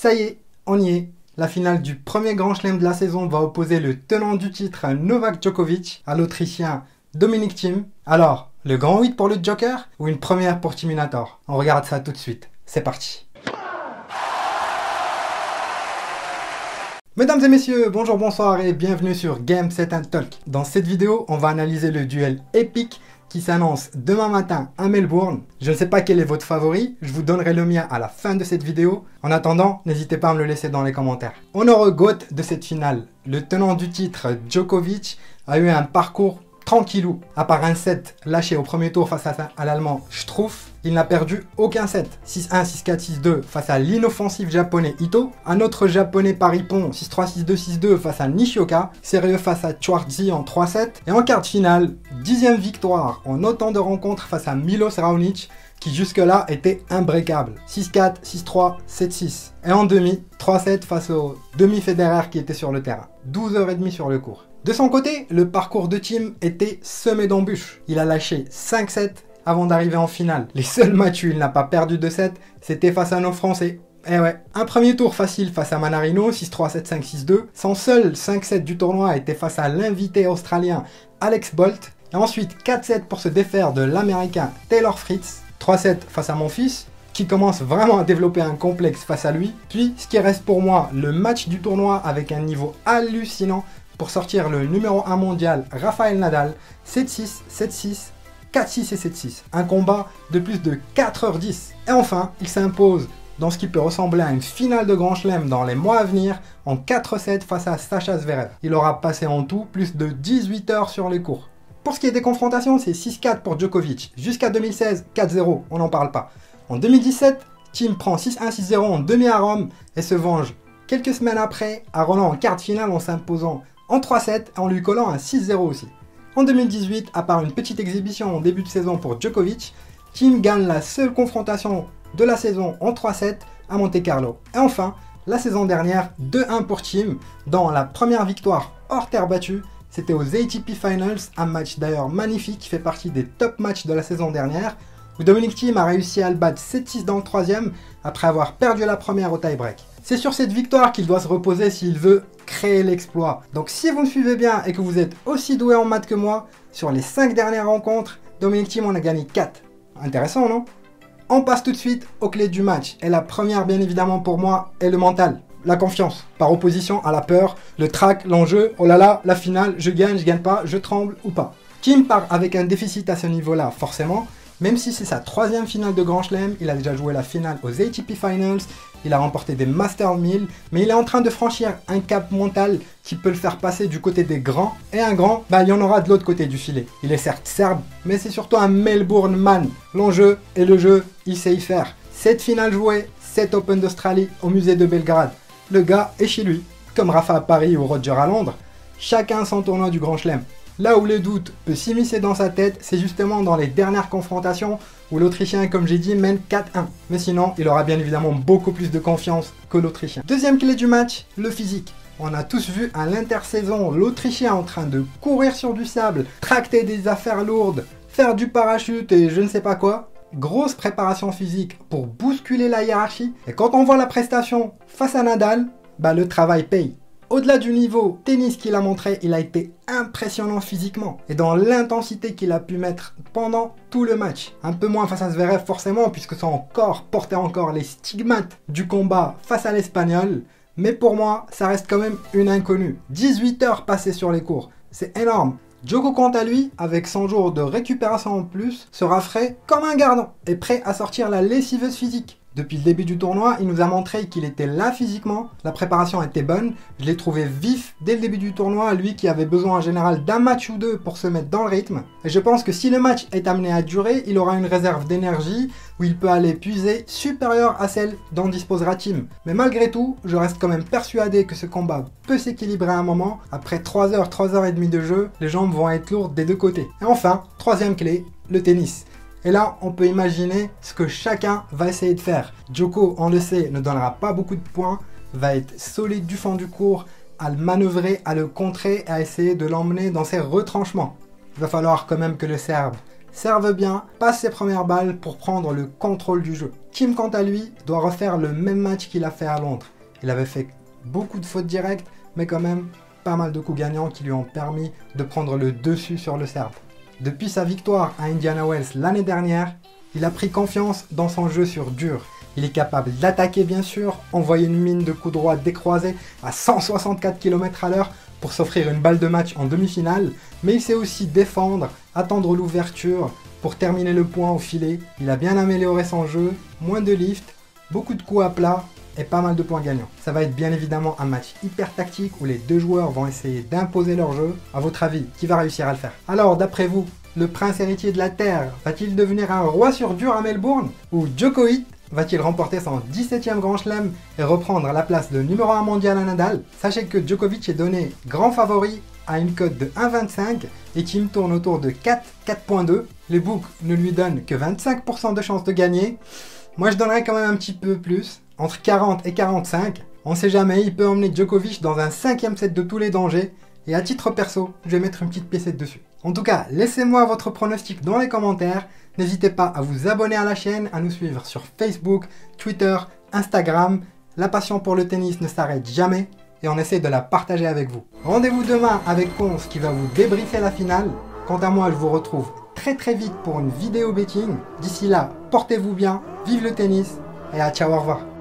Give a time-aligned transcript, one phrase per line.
[0.00, 1.10] Ça y est, on y est.
[1.36, 4.86] La finale du premier Grand Chelem de la saison va opposer le tenant du titre
[4.92, 7.84] Novak Djokovic à l'Autrichien Dominic Thiem.
[8.06, 11.40] Alors, le grand 8 pour le Joker ou une première pour Timinator?
[11.48, 12.48] On regarde ça tout de suite.
[12.64, 13.26] C'est parti.
[17.18, 20.38] Mesdames et messieurs, bonjour, bonsoir et bienvenue sur Game Set and Talk.
[20.46, 25.40] Dans cette vidéo, on va analyser le duel épique qui s'annonce demain matin à Melbourne.
[25.60, 28.06] Je ne sais pas quel est votre favori, je vous donnerai le mien à la
[28.06, 29.04] fin de cette vidéo.
[29.24, 31.34] En attendant, n'hésitez pas à me le laisser dans les commentaires.
[31.54, 37.20] Honneur GOAT de cette finale, le tenant du titre Djokovic a eu un parcours tranquillou.
[37.34, 41.46] À part un set lâché au premier tour face à, l'allemand Struff, il n'a perdu
[41.56, 42.18] aucun set.
[42.26, 45.30] 6-1, 6-4, 6-2 face à l'inoffensif japonais Ito.
[45.46, 48.90] Un autre japonais Paripon 6-3, 6-2, 6-2 face à Nishioka.
[49.00, 50.90] Sérieux face à Chwartzi en 3-7.
[51.06, 55.48] Et en quart de finale, dixième victoire en autant de rencontres face à Milos Raonic
[55.80, 57.54] qui jusque-là était imbrécable.
[57.66, 59.52] 6-4, 6-3, 7-6.
[59.64, 63.08] Et en demi, 3-7 face au demi-fédéraire qui était sur le terrain.
[63.32, 64.47] 12h30 sur le cours.
[64.64, 67.80] De son côté, le parcours de Team était semé d'embûches.
[67.86, 69.10] Il a lâché 5-7
[69.46, 70.48] avant d'arriver en finale.
[70.54, 73.80] Les seuls matchs où il n'a pas perdu de 7, c'était face à nos Français.
[74.10, 77.44] Eh ouais, un premier tour facile face à Manarino, 6-3, 7-5, 6-2.
[77.54, 80.84] Son seul 5-7 du tournoi était face à l'invité australien
[81.20, 81.92] Alex Bolt.
[82.12, 85.42] Ensuite 4-7 pour se défaire de l'américain Taylor Fritz.
[85.60, 89.52] 3-7 face à mon fils, qui commence vraiment à développer un complexe face à lui.
[89.68, 93.64] Puis, ce qui reste pour moi, le match du tournoi avec un niveau hallucinant
[93.98, 96.54] pour sortir le numéro 1 mondial Rafael Nadal
[96.86, 98.10] 7-6, 7-6,
[98.54, 99.42] 4-6 et 7-6.
[99.52, 101.72] Un combat de plus de 4h10.
[101.88, 105.48] Et enfin, il s'impose dans ce qui peut ressembler à une finale de Grand Chelem
[105.48, 108.50] dans les mois à venir en 4-7 face à Sacha Zverev.
[108.62, 111.48] Il aura passé en tout plus de 18 heures sur les cours.
[111.84, 114.12] Pour ce qui est des confrontations, c'est 6-4 pour Djokovic.
[114.16, 116.30] Jusqu'à 2016, 4-0, on n'en parle pas.
[116.68, 117.40] En 2017,
[117.72, 120.54] Tim prend 6-1, 6-0 en demi à Rome et se venge
[120.86, 124.82] quelques semaines après à Roland en quart de finale en s'imposant en 3-7 en lui
[124.82, 125.88] collant un 6-0 aussi.
[126.36, 129.74] En 2018, à part une petite exhibition en début de saison pour Djokovic,
[130.12, 133.38] Kim gagne la seule confrontation de la saison en 3-7
[133.68, 134.38] à Monte Carlo.
[134.54, 134.94] Et enfin,
[135.26, 137.16] la saison dernière, 2-1 pour Tim,
[137.46, 139.62] dans la première victoire hors terre battue.
[139.90, 143.92] C'était aux ATP Finals, un match d'ailleurs magnifique qui fait partie des top matchs de
[143.94, 144.76] la saison dernière,
[145.18, 147.72] où Dominic Thiem a réussi à le battre 7-6 dans le troisième
[148.04, 149.84] après avoir perdu la première au tie-break.
[150.02, 153.42] C'est sur cette victoire qu'il doit se reposer s'il veut créer l'exploit.
[153.52, 156.14] Donc si vous me suivez bien et que vous êtes aussi doué en maths que
[156.14, 159.62] moi, sur les 5 dernières rencontres, Dominic Thiem en a gagné 4.
[160.02, 160.64] Intéressant, non?
[161.28, 162.96] On passe tout de suite aux clés du match.
[163.02, 165.42] Et la première, bien évidemment, pour moi, est le mental.
[165.64, 169.74] La confiance, par opposition à la peur, le trac, l'enjeu, oh là là, la finale,
[169.76, 171.54] je gagne, je gagne pas, je tremble ou pas.
[171.82, 174.26] Kim part avec un déficit à ce niveau-là, forcément,
[174.60, 177.58] même si c'est sa troisième finale de Grand Chelem, il a déjà joué la finale
[177.62, 178.58] aux ATP Finals,
[179.04, 182.30] il a remporté des Master 1000, mais il est en train de franchir un cap
[182.30, 184.74] mental qui peut le faire passer du côté des grands.
[184.92, 186.86] Et un grand, bah il y en aura de l'autre côté du filet.
[187.02, 189.68] Il est certes serbe, mais c'est surtout un Melbourne man.
[189.94, 191.94] L'enjeu et le jeu, il sait y faire.
[192.12, 195.32] Cette finale jouée, 7 Open d'Australie au musée de Belgrade.
[195.70, 196.62] Le gars est chez lui,
[196.96, 198.54] comme Rafa à Paris ou Roger à Londres.
[198.98, 200.42] Chacun son tournoi du Grand Chelem.
[200.80, 204.78] Là où le doute peut s'immiscer dans sa tête, c'est justement dans les dernières confrontations
[205.10, 206.84] où l'Autrichien, comme j'ai dit, mène 4-1.
[207.10, 210.22] Mais sinon, il aura bien évidemment beaucoup plus de confiance que l'Autrichien.
[210.24, 211.92] Deuxième clé du match, le physique.
[212.20, 216.84] On a tous vu à l'intersaison l'Autrichien en train de courir sur du sable, tracter
[216.84, 220.12] des affaires lourdes, faire du parachute et je ne sais pas quoi.
[220.34, 223.34] Grosse préparation physique pour bousculer la hiérarchie.
[223.48, 225.66] Et quand on voit la prestation face à Nadal,
[225.98, 226.96] bah le travail paye.
[227.30, 232.34] Au-delà du niveau tennis qu'il a montré, il a été impressionnant physiquement et dans l'intensité
[232.34, 234.54] qu'il a pu mettre pendant tout le match.
[234.62, 238.88] Un peu moins face à Zverev forcément puisque son corps portait encore les stigmates du
[238.88, 240.42] combat face à l'Espagnol.
[240.78, 242.98] Mais pour moi, ça reste quand même une inconnue.
[243.10, 245.58] 18 heures passées sur les cours, c'est énorme.
[245.84, 249.96] Djoko quant à lui, avec 100 jours de récupération en plus, sera frais comme un
[249.96, 252.37] gardon et prêt à sortir la lessiveuse physique.
[252.58, 256.24] Depuis le début du tournoi, il nous a montré qu'il était là physiquement, la préparation
[256.24, 259.78] était bonne, je l'ai trouvé vif dès le début du tournoi, lui qui avait besoin
[259.78, 262.02] en général d'un match ou deux pour se mettre dans le rythme.
[262.24, 265.06] Et je pense que si le match est amené à durer, il aura une réserve
[265.06, 265.70] d'énergie
[266.00, 269.26] où il peut aller puiser supérieure à celle dont disposera Tim.
[269.46, 273.04] Mais malgré tout, je reste quand même persuadé que ce combat peut s'équilibrer à un
[273.04, 273.38] moment.
[273.52, 276.44] Après 3 heures, 3 heures et demie de jeu, les jambes vont être lourdes des
[276.44, 276.88] deux côtés.
[277.00, 279.04] Et enfin, troisième clé, le tennis.
[279.44, 282.52] Et là, on peut imaginer ce que chacun va essayer de faire.
[282.72, 284.98] Joko, on le sait, ne donnera pas beaucoup de points,
[285.32, 287.06] va être solide du fond du cours,
[287.38, 291.16] à le manœuvrer, à le contrer, à essayer de l'emmener dans ses retranchements.
[291.56, 292.96] Il va falloir quand même que le Serbe
[293.30, 296.72] serve bien, passe ses premières balles pour prendre le contrôle du jeu.
[296.92, 299.86] Tim, quant à lui, doit refaire le même match qu'il a fait à Londres.
[300.22, 300.66] Il avait fait
[301.04, 302.88] beaucoup de fautes directes, mais quand même
[303.22, 306.46] pas mal de coups gagnants qui lui ont permis de prendre le dessus sur le
[306.46, 306.72] Serbe.
[307.20, 309.74] Depuis sa victoire à Indiana Wells l'année dernière,
[310.14, 312.24] il a pris confiance dans son jeu sur dur.
[312.56, 317.40] Il est capable d'attaquer bien sûr, envoyer une mine de coups droits décroisés à 164
[317.40, 320.30] km à l'heure pour s'offrir une balle de match en demi-finale,
[320.62, 323.32] mais il sait aussi défendre, attendre l'ouverture
[323.62, 325.00] pour terminer le point au filet.
[325.20, 327.52] Il a bien amélioré son jeu, moins de lift,
[327.90, 328.84] beaucoup de coups à plat
[329.18, 330.08] et pas mal de points gagnants.
[330.22, 333.60] Ça va être bien évidemment un match hyper tactique où les deux joueurs vont essayer
[333.60, 334.54] d'imposer leur jeu.
[334.72, 336.12] À votre avis, qui va réussir à le faire?
[336.28, 337.04] Alors, d'après vous,
[337.36, 340.90] le prince héritier de la Terre va-t-il devenir un roi sur dur à Melbourne?
[341.12, 345.82] Ou Djokovic va-t-il remporter son 17e Grand Chelem et reprendre la place de numéro 1
[345.82, 346.62] mondial à Nadal?
[346.80, 350.62] Sachez que Djokovic est donné grand favori à une cote de 1,25
[350.96, 353.04] et Tim tourne autour de 4, 4.2.
[353.28, 356.18] Les books ne lui donnent que 25% de chance de gagner.
[356.78, 360.04] Moi je donnerais quand même un petit peu plus, entre 40 et 45.
[360.24, 363.54] On sait jamais, il peut emmener Djokovic dans un cinquième set de tous les dangers.
[363.86, 366.02] Et à titre perso, je vais mettre une petite piécette dessus.
[366.22, 368.86] En tout cas, laissez-moi votre pronostic dans les commentaires.
[369.16, 372.26] N'hésitez pas à vous abonner à la chaîne, à nous suivre sur Facebook,
[372.58, 372.96] Twitter,
[373.32, 374.02] Instagram.
[374.36, 376.28] La passion pour le tennis ne s'arrête jamais
[376.62, 378.04] et on essaie de la partager avec vous.
[378.24, 381.10] Rendez-vous demain avec Ponce qui va vous débriefer la finale.
[381.46, 384.56] Quant à moi, je vous retrouve très très vite pour une vidéo betting.
[384.80, 387.18] D'ici là, portez-vous bien, vive le tennis
[387.54, 388.37] et à ciao, au revoir.